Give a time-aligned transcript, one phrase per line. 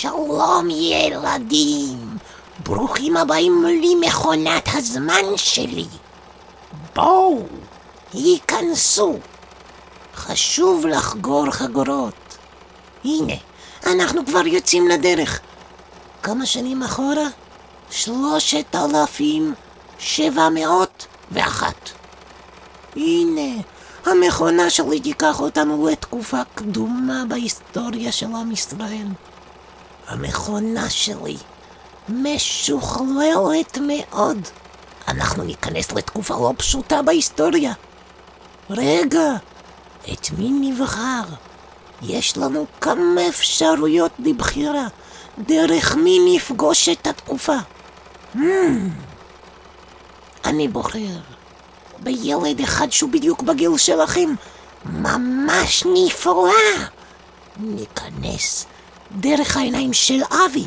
[0.00, 2.16] שלום ילדים,
[2.64, 5.86] ברוכים הבאים למכונת הזמן שלי.
[6.94, 7.42] בואו,
[8.12, 9.18] היכנסו.
[10.14, 12.36] חשוב לחגור חגורות.
[13.04, 13.34] הנה,
[13.86, 15.40] אנחנו כבר יוצאים לדרך.
[16.22, 17.26] כמה שנים אחורה?
[17.90, 19.54] שלושת אלפים
[19.98, 21.90] שבע מאות ואחת.
[22.96, 23.62] הנה,
[24.06, 29.06] המכונה שלי תיקח אותנו לתקופה קדומה בהיסטוריה של עם ישראל.
[30.10, 31.36] המכונה שלי
[32.08, 34.38] משוכללת מאוד.
[35.08, 37.72] אנחנו ניכנס לתקופה לא פשוטה בהיסטוריה.
[38.70, 39.32] רגע,
[40.12, 41.22] את מי נבחר?
[42.02, 44.86] יש לנו כמה אפשרויות לבחירה,
[45.38, 47.56] דרך מי נפגוש את התקופה.
[48.34, 48.38] Hmm.
[50.44, 51.18] אני בוחר
[51.98, 54.34] בילד אחד שהוא בדיוק בגיל שלכם.
[54.84, 56.52] ממש נפלא!
[57.56, 58.66] ניכנס
[59.18, 60.66] דרך העיניים של אבי.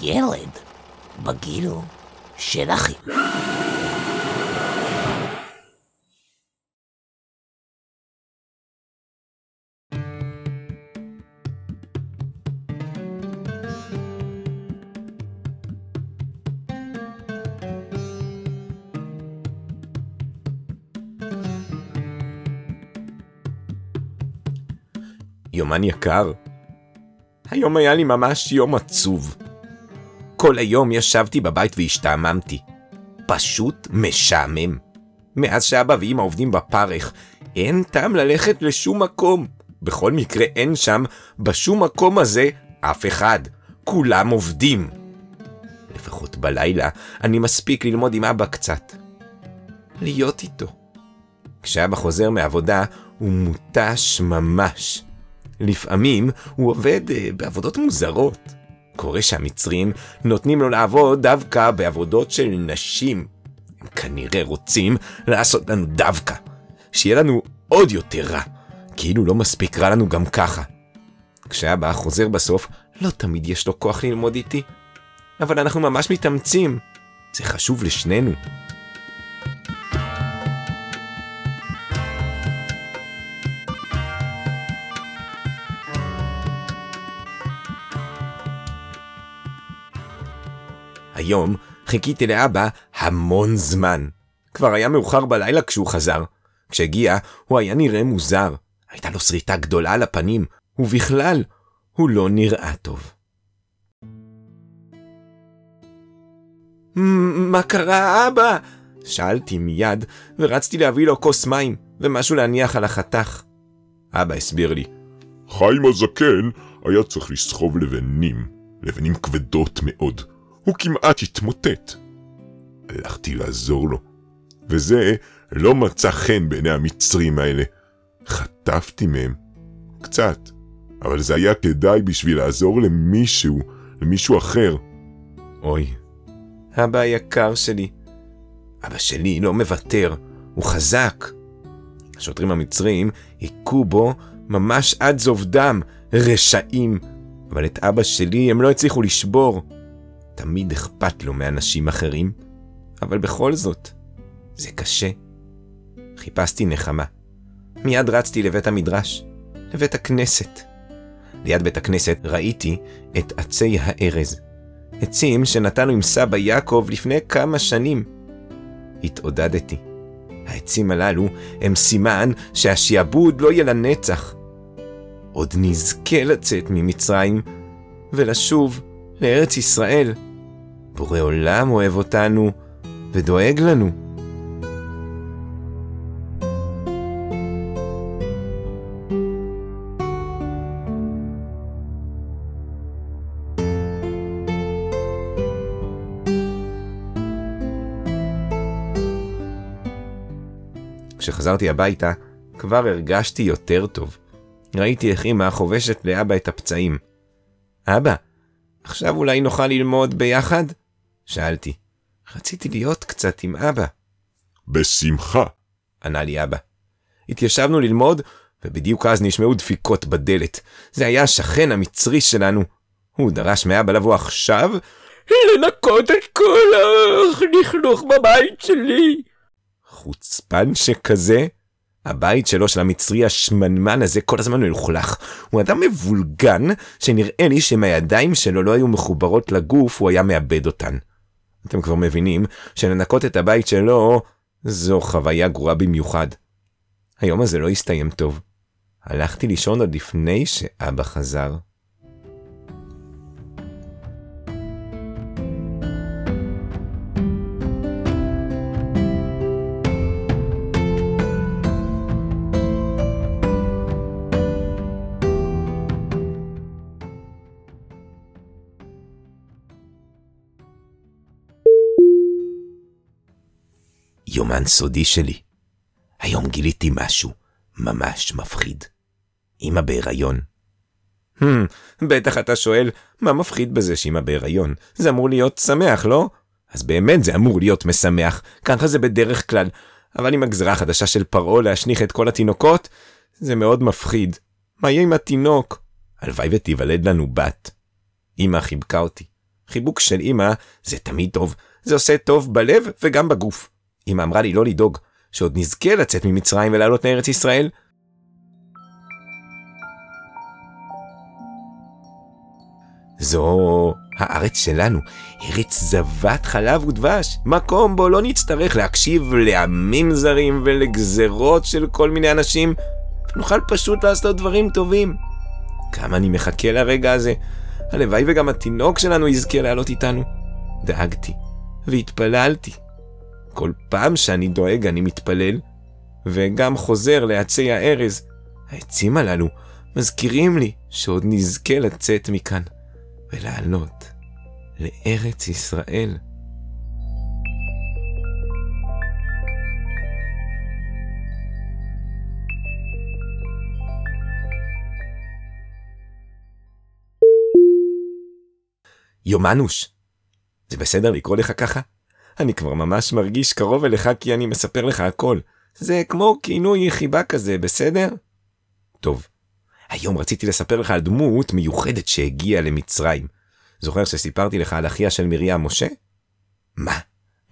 [0.00, 0.50] ילד
[1.22, 1.70] בגיל
[2.36, 2.92] שלכם.
[25.54, 26.32] יומן יקר,
[27.52, 29.36] היום היה לי ממש יום עצוב.
[30.36, 32.58] כל היום ישבתי בבית והשתעממתי.
[33.26, 34.78] פשוט משעמם.
[35.36, 37.12] מאז שאבא ואמא עובדים בפרך,
[37.56, 39.46] אין טעם ללכת לשום מקום.
[39.82, 41.04] בכל מקרה אין שם,
[41.38, 43.40] בשום מקום הזה, אף אחד.
[43.84, 44.90] כולם עובדים.
[45.94, 46.88] לפחות בלילה,
[47.24, 48.92] אני מספיק ללמוד עם אבא קצת.
[50.00, 50.66] להיות איתו.
[51.62, 52.84] כשאבא חוזר מעבודה,
[53.18, 55.02] הוא מותש ממש.
[55.62, 58.38] לפעמים הוא עובד uh, בעבודות מוזרות.
[58.96, 59.92] קורה שהמצרים
[60.24, 63.26] נותנים לו לעבוד דווקא בעבודות של נשים.
[63.80, 66.34] הם כנראה רוצים לעשות לנו דווקא.
[66.92, 68.40] שיהיה לנו עוד יותר רע.
[68.96, 70.62] כאילו לא מספיק רע לנו גם ככה.
[71.48, 72.68] כשאבא חוזר בסוף,
[73.00, 74.62] לא תמיד יש לו כוח ללמוד איתי.
[75.40, 76.78] אבל אנחנו ממש מתאמצים.
[77.32, 78.30] זה חשוב לשנינו.
[91.22, 91.56] היום
[91.86, 92.68] חיכיתי לאבא
[92.98, 94.08] המון זמן.
[94.54, 96.24] כבר היה מאוחר בלילה כשהוא חזר.
[96.70, 98.54] כשהגיע, הוא היה נראה מוזר.
[98.90, 100.44] הייתה לו שריטה גדולה על הפנים,
[100.78, 101.44] ובכלל,
[101.92, 103.12] הוא לא נראה טוב.
[106.94, 108.58] מה קרה, אבא?
[109.04, 110.04] שאלתי מיד,
[110.38, 113.42] ורצתי להביא לו כוס מים, ומשהו להניח על החתך.
[114.12, 114.84] אבא הסביר לי.
[115.50, 116.50] חיים הזקן
[116.84, 118.46] היה צריך לסחוב לבנים,
[118.82, 120.20] לבנים כבדות מאוד.
[120.64, 121.92] הוא כמעט התמוטט.
[122.88, 123.98] הלכתי לעזור לו,
[124.68, 125.14] וזה
[125.52, 127.62] לא מצא חן בעיני המצרים האלה.
[128.26, 129.34] חטפתי מהם.
[130.02, 130.38] קצת.
[131.04, 133.58] אבל זה היה כדאי בשביל לעזור למישהו,
[134.00, 134.76] למישהו אחר.
[135.62, 135.86] אוי,
[136.76, 137.90] אבא היקר שלי.
[138.86, 140.14] אבא שלי לא מוותר,
[140.54, 141.24] הוא חזק.
[142.16, 144.14] השוטרים המצרים היכו בו
[144.48, 145.80] ממש עד זוב דם,
[146.12, 146.98] רשעים.
[147.50, 149.62] אבל את אבא שלי הם לא הצליחו לשבור.
[150.34, 152.32] תמיד אכפת לו מאנשים אחרים,
[153.02, 153.88] אבל בכל זאת,
[154.54, 155.10] זה קשה.
[156.16, 157.04] חיפשתי נחמה.
[157.84, 159.24] מיד רצתי לבית המדרש,
[159.74, 160.60] לבית הכנסת.
[161.44, 162.76] ליד בית הכנסת ראיתי
[163.18, 164.40] את עצי הארז,
[165.00, 168.04] עצים שנתנו עם סבא יעקב לפני כמה שנים.
[169.04, 169.76] התעודדתי.
[170.46, 171.28] העצים הללו
[171.60, 174.34] הם סימן שהשיעבוד לא יהיה לנצח.
[175.32, 177.42] עוד נזכה לצאת ממצרים
[178.12, 178.80] ולשוב
[179.22, 180.14] לארץ ישראל.
[180.92, 182.50] בורא עולם אוהב אותנו
[183.12, 183.90] ודואג לנו.
[201.18, 202.12] כשחזרתי הביתה,
[202.58, 204.18] כבר הרגשתי יותר טוב.
[204.76, 206.98] ראיתי איך אמא חובשת לאבא את הפצעים.
[207.86, 208.14] אבא,
[208.84, 210.64] עכשיו אולי נוכל ללמוד ביחד?
[211.26, 211.72] שאלתי.
[212.36, 213.86] רציתי להיות קצת עם אבא.
[214.68, 215.44] בשמחה,
[216.04, 216.56] ענה לי אבא.
[217.28, 218.22] התיישבנו ללמוד,
[218.64, 220.60] ובדיוק אז נשמעו דפיקות בדלת.
[220.92, 222.62] זה היה השכן המצרי שלנו.
[223.16, 224.70] הוא דרש מאבא לבוא עכשיו,
[225.30, 229.22] לנקות את כל הלכלוך בבית שלי.
[229.88, 231.46] חוצפן שכזה?
[232.06, 235.16] הבית שלו, של המצרי השמנמן הזה, כל הזמן מלוכלך.
[235.50, 236.62] הוא אדם מבולגן,
[236.98, 240.98] שנראה לי שאם הידיים שלו לא היו מחוברות לגוף, הוא היה מאבד אותן.
[241.66, 242.44] אתם כבר מבינים
[242.74, 244.22] שלנקות את הבית שלו,
[244.64, 246.26] זו חוויה גרועה במיוחד.
[247.20, 248.40] היום הזה לא הסתיים טוב.
[249.04, 251.56] הלכתי לישון עוד לפני שאבא חזר.
[274.52, 275.40] יומן סודי שלי.
[276.20, 277.32] היום גיליתי משהו
[277.78, 278.84] ממש מפחיד.
[279.62, 280.40] אמא בהיריון.
[281.38, 281.44] Hmm,
[282.02, 282.90] בטח אתה שואל,
[283.20, 284.74] מה מפחיד בזה שאמא בהיריון?
[284.94, 286.30] זה אמור להיות שמח, לא?
[286.72, 289.68] אז באמת זה אמור להיות משמח, ככה זה בדרך כלל.
[290.18, 292.88] אבל עם הגזרה החדשה של פרעה להשניך את כל התינוקות,
[293.38, 294.36] זה מאוד מפחיד.
[294.82, 295.82] מה יהיה עם התינוק?
[296.20, 297.70] הלוואי ותיוולד לנו בת.
[298.38, 299.24] אמא חיבקה אותי.
[299.68, 300.52] חיבוק של אמא
[300.84, 303.72] זה תמיד טוב, זה עושה טוב בלב וגם בגוף.
[304.08, 304.98] אמא אמרה לי לא לדאוג,
[305.32, 307.70] שעוד נזכה לצאת ממצרים ולעלות לארץ ישראל.
[313.18, 315.00] זו הארץ שלנו,
[315.42, 322.30] ארץ זבת חלב ודבש, מקום בו לא נצטרך להקשיב לעמים זרים ולגזרות של כל מיני
[322.30, 322.74] אנשים,
[323.34, 325.16] ונוכל פשוט לעשות דברים טובים.
[325.92, 327.34] כמה אני מחכה לרגע הזה,
[327.92, 330.22] הלוואי וגם התינוק שלנו יזכה לעלות איתנו.
[330.84, 331.32] דאגתי
[331.86, 332.81] והתפללתי.
[333.54, 335.60] כל פעם שאני דואג אני מתפלל,
[336.26, 338.26] וגם חוזר לעצי הארז.
[338.68, 339.48] העצים הללו
[339.96, 342.62] מזכירים לי שעוד נזכה לצאת מכאן
[343.32, 344.12] ולעלות
[344.78, 346.18] לארץ ישראל.
[359.26, 359.94] יומנוש,
[360.68, 361.80] זה בסדר לקרוא לך ככה?
[362.40, 365.38] אני כבר ממש מרגיש קרוב אליך כי אני מספר לך הכל.
[365.74, 368.08] זה כמו כינוי חיבה כזה, בסדר?
[369.00, 369.26] טוב,
[369.88, 373.26] היום רציתי לספר לך על דמות מיוחדת שהגיעה למצרים.
[373.80, 375.86] זוכר שסיפרתי לך על אחיה של מרים משה?
[376.76, 376.98] מה?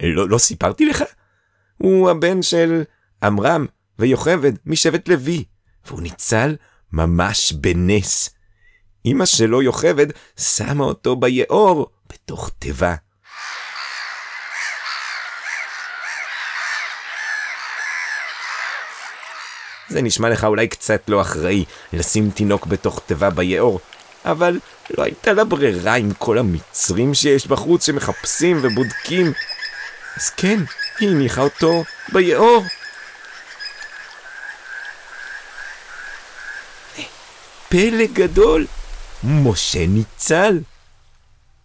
[0.03, 1.03] לא, לא סיפרתי לך?
[1.77, 2.83] הוא הבן של
[3.23, 3.65] עמרם
[3.99, 5.43] ויוכבד משבט לוי,
[5.85, 6.55] והוא ניצל
[6.93, 8.29] ממש בנס.
[9.05, 10.07] אמא שלו יוכבד
[10.39, 12.95] שמה אותו ביאור בתוך תיבה.
[19.91, 23.79] זה נשמע לך אולי קצת לא אחראי לשים תינוק בתוך תיבה ביאור,
[24.25, 24.59] אבל
[24.97, 29.33] לא הייתה לה ברירה עם כל המצרים שיש בחוץ שמחפשים ובודקים.
[30.17, 30.59] אז כן,
[30.99, 31.83] היא הניחה אותו
[32.13, 32.63] ביאור.
[37.69, 38.67] פלא גדול,
[39.23, 40.59] משה ניצל.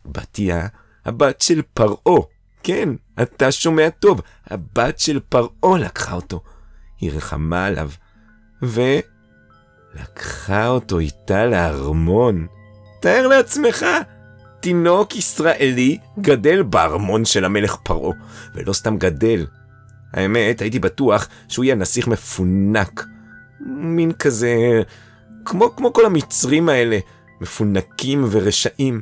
[0.07, 0.67] בתיה,
[1.05, 2.21] הבת של פרעה,
[2.63, 2.89] כן,
[3.23, 6.41] אתה שומע טוב, הבת של פרעה לקחה אותו.
[7.01, 7.91] היא רחמה עליו,
[8.63, 12.47] ולקחה אותו איתה לארמון.
[13.01, 13.87] תאר לעצמך,
[14.61, 18.13] תינוק ישראלי גדל בארמון של המלך פרעה,
[18.55, 19.47] ולא סתם גדל.
[20.13, 23.05] האמת, הייתי בטוח שהוא יהיה נסיך מפונק.
[23.67, 24.83] מין כזה,
[25.45, 26.99] כמו, כמו כל המצרים האלה,
[27.41, 29.01] מפונקים ורשעים.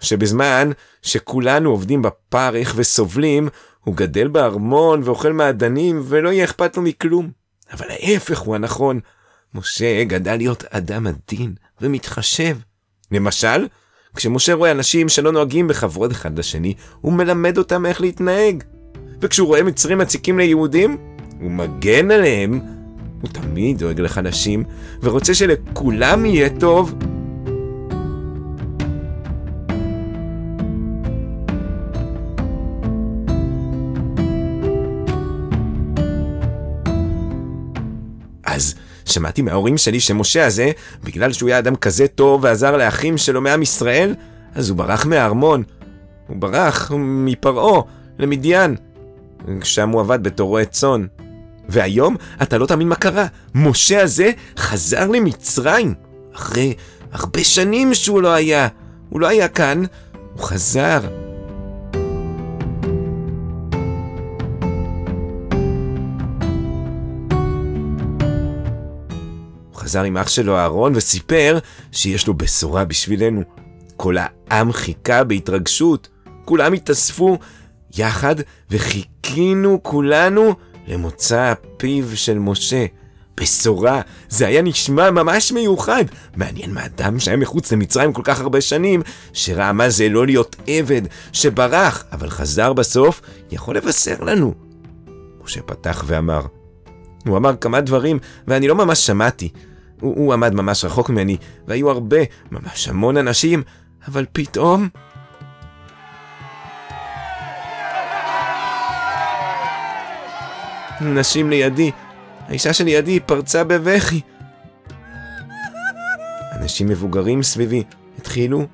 [0.00, 0.70] שבזמן
[1.02, 3.48] שכולנו עובדים בפרך וסובלים,
[3.80, 7.41] הוא גדל בארמון ואוכל מעדנים ולא יהיה אכפת לו מכלום.
[7.72, 9.00] אבל ההפך הוא הנכון.
[9.54, 12.56] משה גדל להיות אדם עדין ומתחשב.
[13.12, 13.66] למשל,
[14.16, 18.62] כשמשה רואה אנשים שלא נוהגים בכבוד אחד לשני, הוא מלמד אותם איך להתנהג.
[19.20, 20.96] וכשהוא רואה מצרים מציקים ליהודים,
[21.40, 22.60] הוא מגן עליהם.
[23.20, 24.64] הוא תמיד דואג לחלשים,
[25.02, 26.94] ורוצה שלכולם יהיה טוב.
[39.12, 40.70] שמעתי מההורים שלי שמשה הזה,
[41.04, 44.14] בגלל שהוא היה אדם כזה טוב ועזר לאחים שלו מעם ישראל,
[44.54, 45.62] אז הוא ברח מהארמון.
[46.26, 47.82] הוא ברח מפרעה
[48.18, 48.76] למדיין,
[49.62, 51.06] שם הוא עבד בתור רועה צאן.
[51.68, 55.94] והיום אתה לא תאמין מה קרה, משה הזה חזר למצרים,
[56.34, 56.74] אחרי
[57.12, 58.68] הרבה שנים שהוא לא היה.
[59.08, 59.82] הוא לא היה כאן,
[60.32, 61.00] הוא חזר.
[69.92, 71.58] חזר עם אח שלו אהרון וסיפר
[71.92, 73.42] שיש לו בשורה בשבילנו.
[73.96, 76.08] כל העם חיכה בהתרגשות,
[76.44, 77.38] כולם התאספו
[77.98, 78.36] יחד
[78.70, 80.54] וחיכינו כולנו
[80.86, 82.86] למוצא פיו של משה.
[83.36, 86.04] בשורה, זה היה נשמע ממש מיוחד.
[86.36, 90.56] מעניין מה אדם שהיה מחוץ למצרים כל כך הרבה שנים, שראה מה זה לא להיות
[90.66, 93.20] עבד, שברח, אבל חזר בסוף,
[93.50, 94.54] יכול לבשר לנו.
[95.44, 96.42] משה פתח ואמר.
[97.26, 99.48] הוא אמר כמה דברים, ואני לא ממש שמעתי.
[100.02, 101.36] הוא, הוא עמד ממש רחוק ממני,
[101.68, 102.16] והיו הרבה,
[102.50, 103.62] ממש המון אנשים,
[104.08, 104.88] אבל פתאום...
[111.00, 111.90] נשים לידי,
[112.48, 114.20] האישה שלידי פרצה בבכי.
[116.52, 117.82] אנשים מבוגרים סביבי
[118.18, 118.66] התחילו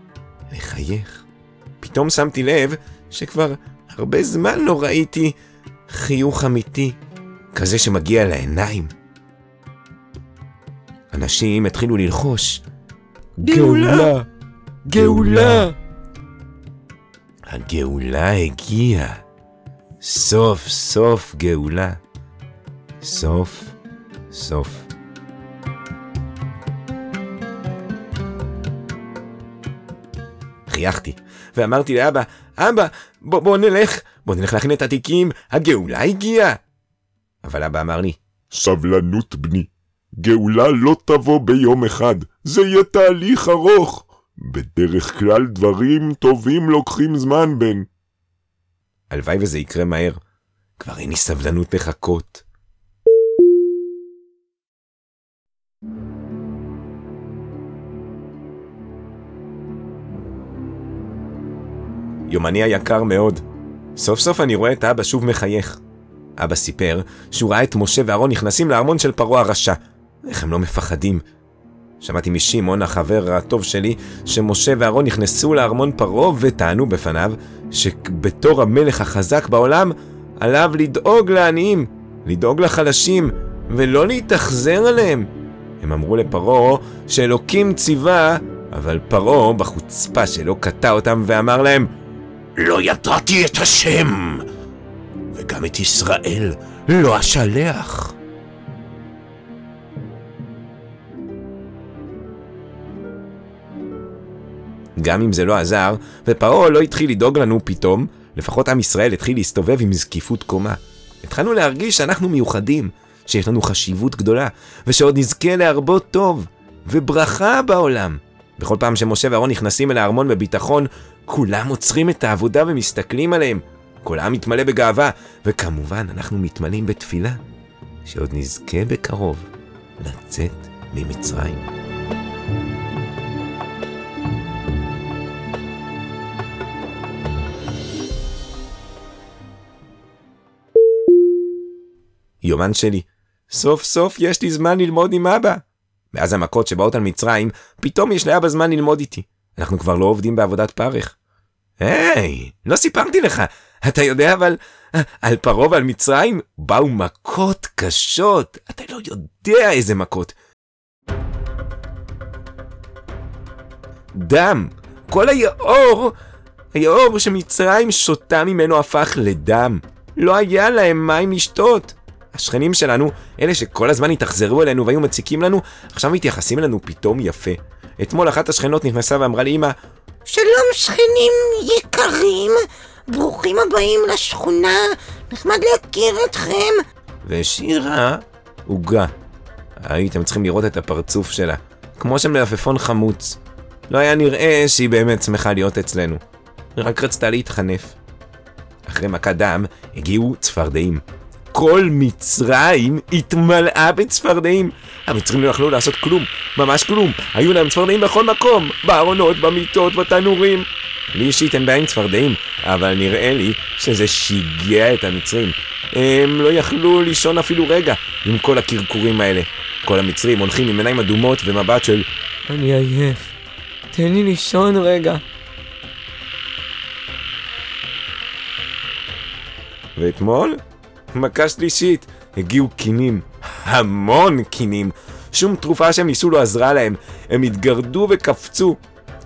[0.52, 1.25] לחייך.
[1.80, 2.75] פתאום שמתי לב
[3.11, 3.54] שכבר
[3.90, 5.32] הרבה זמן לא ראיתי
[5.88, 6.92] חיוך אמיתי,
[7.54, 8.98] כזה שמגיע לעיניים.
[11.18, 12.60] אנשים התחילו ללחוש,
[13.44, 14.22] גאולה!
[14.88, 15.70] גאולה!
[17.44, 19.14] הגאולה הגיעה.
[20.00, 21.92] סוף סוף גאולה.
[23.02, 23.64] סוף
[24.30, 24.84] סוף.
[30.68, 31.12] חייכתי,
[31.56, 32.22] ואמרתי לאבא,
[32.58, 32.87] אבא,
[33.22, 36.54] בוא, בוא נלך, בוא נלך להכין את התיקים, הגאולה הגיעה.
[37.44, 38.12] אבל אבא אמר לי,
[38.52, 39.66] סבלנות בני,
[40.21, 44.05] גאולה לא תבוא ביום אחד, זה יהיה תהליך ארוך.
[44.53, 47.83] בדרך כלל דברים טובים לוקחים זמן, בן.
[49.11, 50.12] הלוואי וזה יקרה מהר.
[50.79, 52.43] כבר אין לי סבלנות לחכות.
[62.29, 63.41] יומני היקר מאוד.
[63.97, 65.81] סוף סוף אני רואה את אבא שוב מחייך.
[66.38, 67.00] אבא סיפר
[67.31, 69.75] שהוא ראה את משה ואהרון נכנסים לארמון של פרעה הרשע.
[70.28, 71.18] איך הם לא מפחדים?
[72.00, 73.94] שמעתי משמעון, החבר הטוב שלי,
[74.25, 77.32] שמשה ואהרון נכנסו לארמון פרעה וטענו בפניו
[77.70, 79.92] שבתור המלך החזק בעולם,
[80.40, 81.87] עליו לדאוג לעניים,
[82.26, 83.30] לדאוג לחלשים,
[83.70, 85.25] ולא להתאכזר עליהם.
[85.82, 88.37] הם אמרו לפרעה שאלוקים ציווה,
[88.72, 91.87] אבל פרעה בחוצפה שלו קטע אותם ואמר להם,
[92.56, 94.38] לא ידעתי את השם,
[95.34, 96.54] וגם את ישראל
[96.88, 98.17] לא אשלח.
[105.02, 109.37] גם אם זה לא עזר, ופרעה לא התחיל לדאוג לנו פתאום, לפחות עם ישראל התחיל
[109.37, 110.75] להסתובב עם זקיפות קומה.
[111.25, 112.88] התחלנו להרגיש שאנחנו מיוחדים,
[113.26, 114.49] שיש לנו חשיבות גדולה,
[114.87, 116.47] ושעוד נזכה להרבות טוב,
[116.87, 118.17] וברכה בעולם.
[118.59, 120.87] בכל פעם שמשה ואהרון נכנסים אל הארמון בביטחון,
[121.25, 123.61] כולם עוצרים את העבודה ומסתכלים עליהם.
[124.05, 125.11] כל העם מתמלא בגאווה,
[125.47, 127.33] וכמובן אנחנו מתמלאים בתפילה,
[128.05, 129.45] שעוד נזכה בקרוב
[130.00, 131.88] לצאת ממצרים.
[142.49, 143.02] יומן שלי,
[143.50, 145.57] סוף סוף יש לי זמן ללמוד עם אבא.
[146.14, 147.50] מאז המכות שבאות על מצרים,
[147.81, 149.23] פתאום יש לאבא זמן ללמוד איתי.
[149.59, 151.17] אנחנו כבר לא עובדים בעבודת פרך.
[151.81, 153.43] היי, לא סיפרתי לך.
[153.88, 154.57] אתה יודע אבל,
[155.23, 158.59] על פרעה ועל מצרים באו מכות קשות.
[158.71, 160.33] אתה לא יודע איזה מכות.
[164.17, 164.69] דם.
[165.11, 166.12] כל היאור,
[166.75, 169.78] היאור שמצרים שותה ממנו הפך לדם.
[170.17, 171.95] לא היה להם מים לשתות.
[172.38, 175.61] השכנים שלנו, אלה שכל הזמן התאכזרו אלינו והיו מציקים לנו,
[175.92, 177.50] עכשיו מתייחסים אלינו פתאום יפה.
[178.02, 179.71] אתמול אחת השכנות נכנסה ואמרה לאמא,
[180.25, 181.33] שלום שכנים
[181.76, 182.52] יקרים,
[183.09, 184.76] ברוכים הבאים לשכונה,
[185.33, 186.75] נחמד להכיר אתכם.
[187.26, 188.16] והשאירה
[188.66, 189.07] עוגה.
[189.85, 191.54] הייתם צריכים לראות את הפרצוף שלה,
[191.99, 193.38] כמו של מלפפון חמוץ.
[193.90, 196.16] לא היה נראה שהיא באמת שמחה להיות אצלנו.
[196.76, 197.95] רק רצתה להתחנף.
[198.88, 199.64] אחרי מכת דם
[199.97, 200.99] הגיעו צפרדעים.
[201.59, 204.71] כל מצרים התמלאה בצפרדעים.
[205.07, 206.25] המצרים לא יכלו לעשות כלום,
[206.59, 207.12] ממש כלום.
[207.35, 210.65] היו להם צפרדעים בכל מקום, בארונות, במיטות, בתנורים.
[211.15, 215.50] לי אישית אין בעיה עם צפרדעים, אבל נראה לי שזה שיגע את המצרים.
[215.93, 217.95] הם לא יכלו לישון אפילו רגע
[218.27, 219.43] עם כל הקרקורים האלה.
[219.85, 222.03] כל המצרים הולכים עם עיניים אדומות ומבט של
[222.50, 223.33] אני עייף,
[223.91, 225.17] תן לי לישון רגע.
[229.99, 230.57] ואתמול?
[231.15, 233.21] מכה שלישית, הגיעו קינים,
[233.65, 234.91] המון קינים.
[235.33, 236.95] שום תרופה שהם ניסו לא עזרה להם,
[237.31, 238.77] הם התגרדו וקפצו.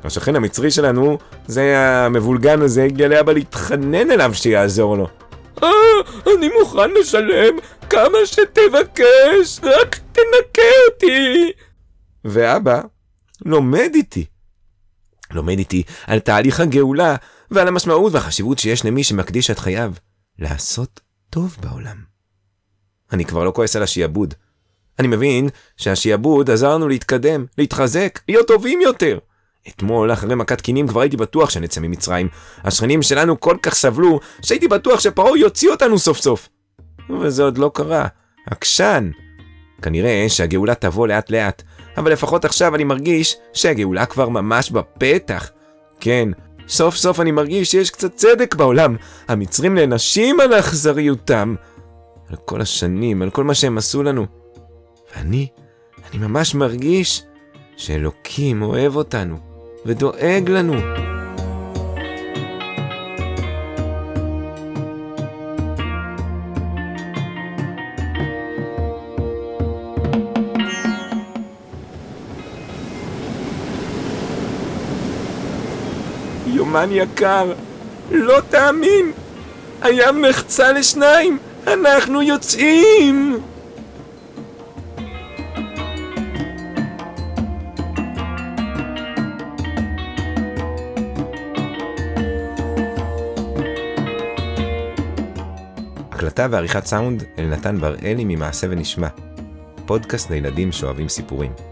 [0.05, 5.09] השכן המצרי שלנו, זה המבולגן הזה, הגיע לאבא להתחנן אליו שיעזור לו.
[5.63, 5.69] אה,
[6.37, 7.55] אני מוכן לשלם
[7.91, 11.53] כמה שתבקש, רק תנקה אותי.
[12.25, 12.81] ואבא
[13.45, 14.25] לומד איתי.
[15.31, 17.17] לומד איתי על תהליך הגאולה
[17.51, 19.93] ועל המשמעות והחשיבות שיש למי שמקדיש את חייו
[20.39, 21.01] לעשות
[21.33, 21.97] טוב בעולם.
[23.13, 24.35] אני כבר לא כועס על השיעבוד.
[24.99, 29.19] אני מבין שהשיעבוד עזר לנו להתקדם, להתחזק, להיות טובים יותר.
[29.69, 32.29] אתמול, אחרי מכת קינים, כבר הייתי בטוח שנצא ממצרים.
[32.65, 36.49] השכנים שלנו כל כך סבלו, שהייתי בטוח שפרעה יוציא אותנו סוף סוף.
[37.21, 38.07] וזה עוד לא קרה.
[38.47, 39.11] עקשן.
[39.83, 41.63] כנראה שהגאולה תבוא לאט לאט,
[41.97, 45.51] אבל לפחות עכשיו אני מרגיש שהגאולה כבר ממש בפתח.
[46.01, 46.29] כן,
[46.69, 48.97] סוף סוף אני מרגיש שיש קצת צדק בעולם.
[49.29, 51.55] המצרים נענשים על אכזריותם.
[52.31, 54.27] על כל השנים, על כל מה שהם עשו לנו.
[55.17, 55.49] ואני,
[56.11, 57.23] אני ממש מרגיש
[57.77, 59.39] שאלוקים אוהב אותנו
[59.87, 61.12] ודואג לנו.
[76.73, 77.53] יומן יקר,
[78.11, 79.13] לא תאמין!
[79.83, 81.39] הים נחצה לשניים!
[81.67, 83.41] אנחנו יוצאים!
[96.11, 99.09] הקלטה ועריכת סאונד אלנתן בראלי ממעשה ונשמע.
[99.87, 101.72] פודקאסט לילדים שאוהבים סיפורים.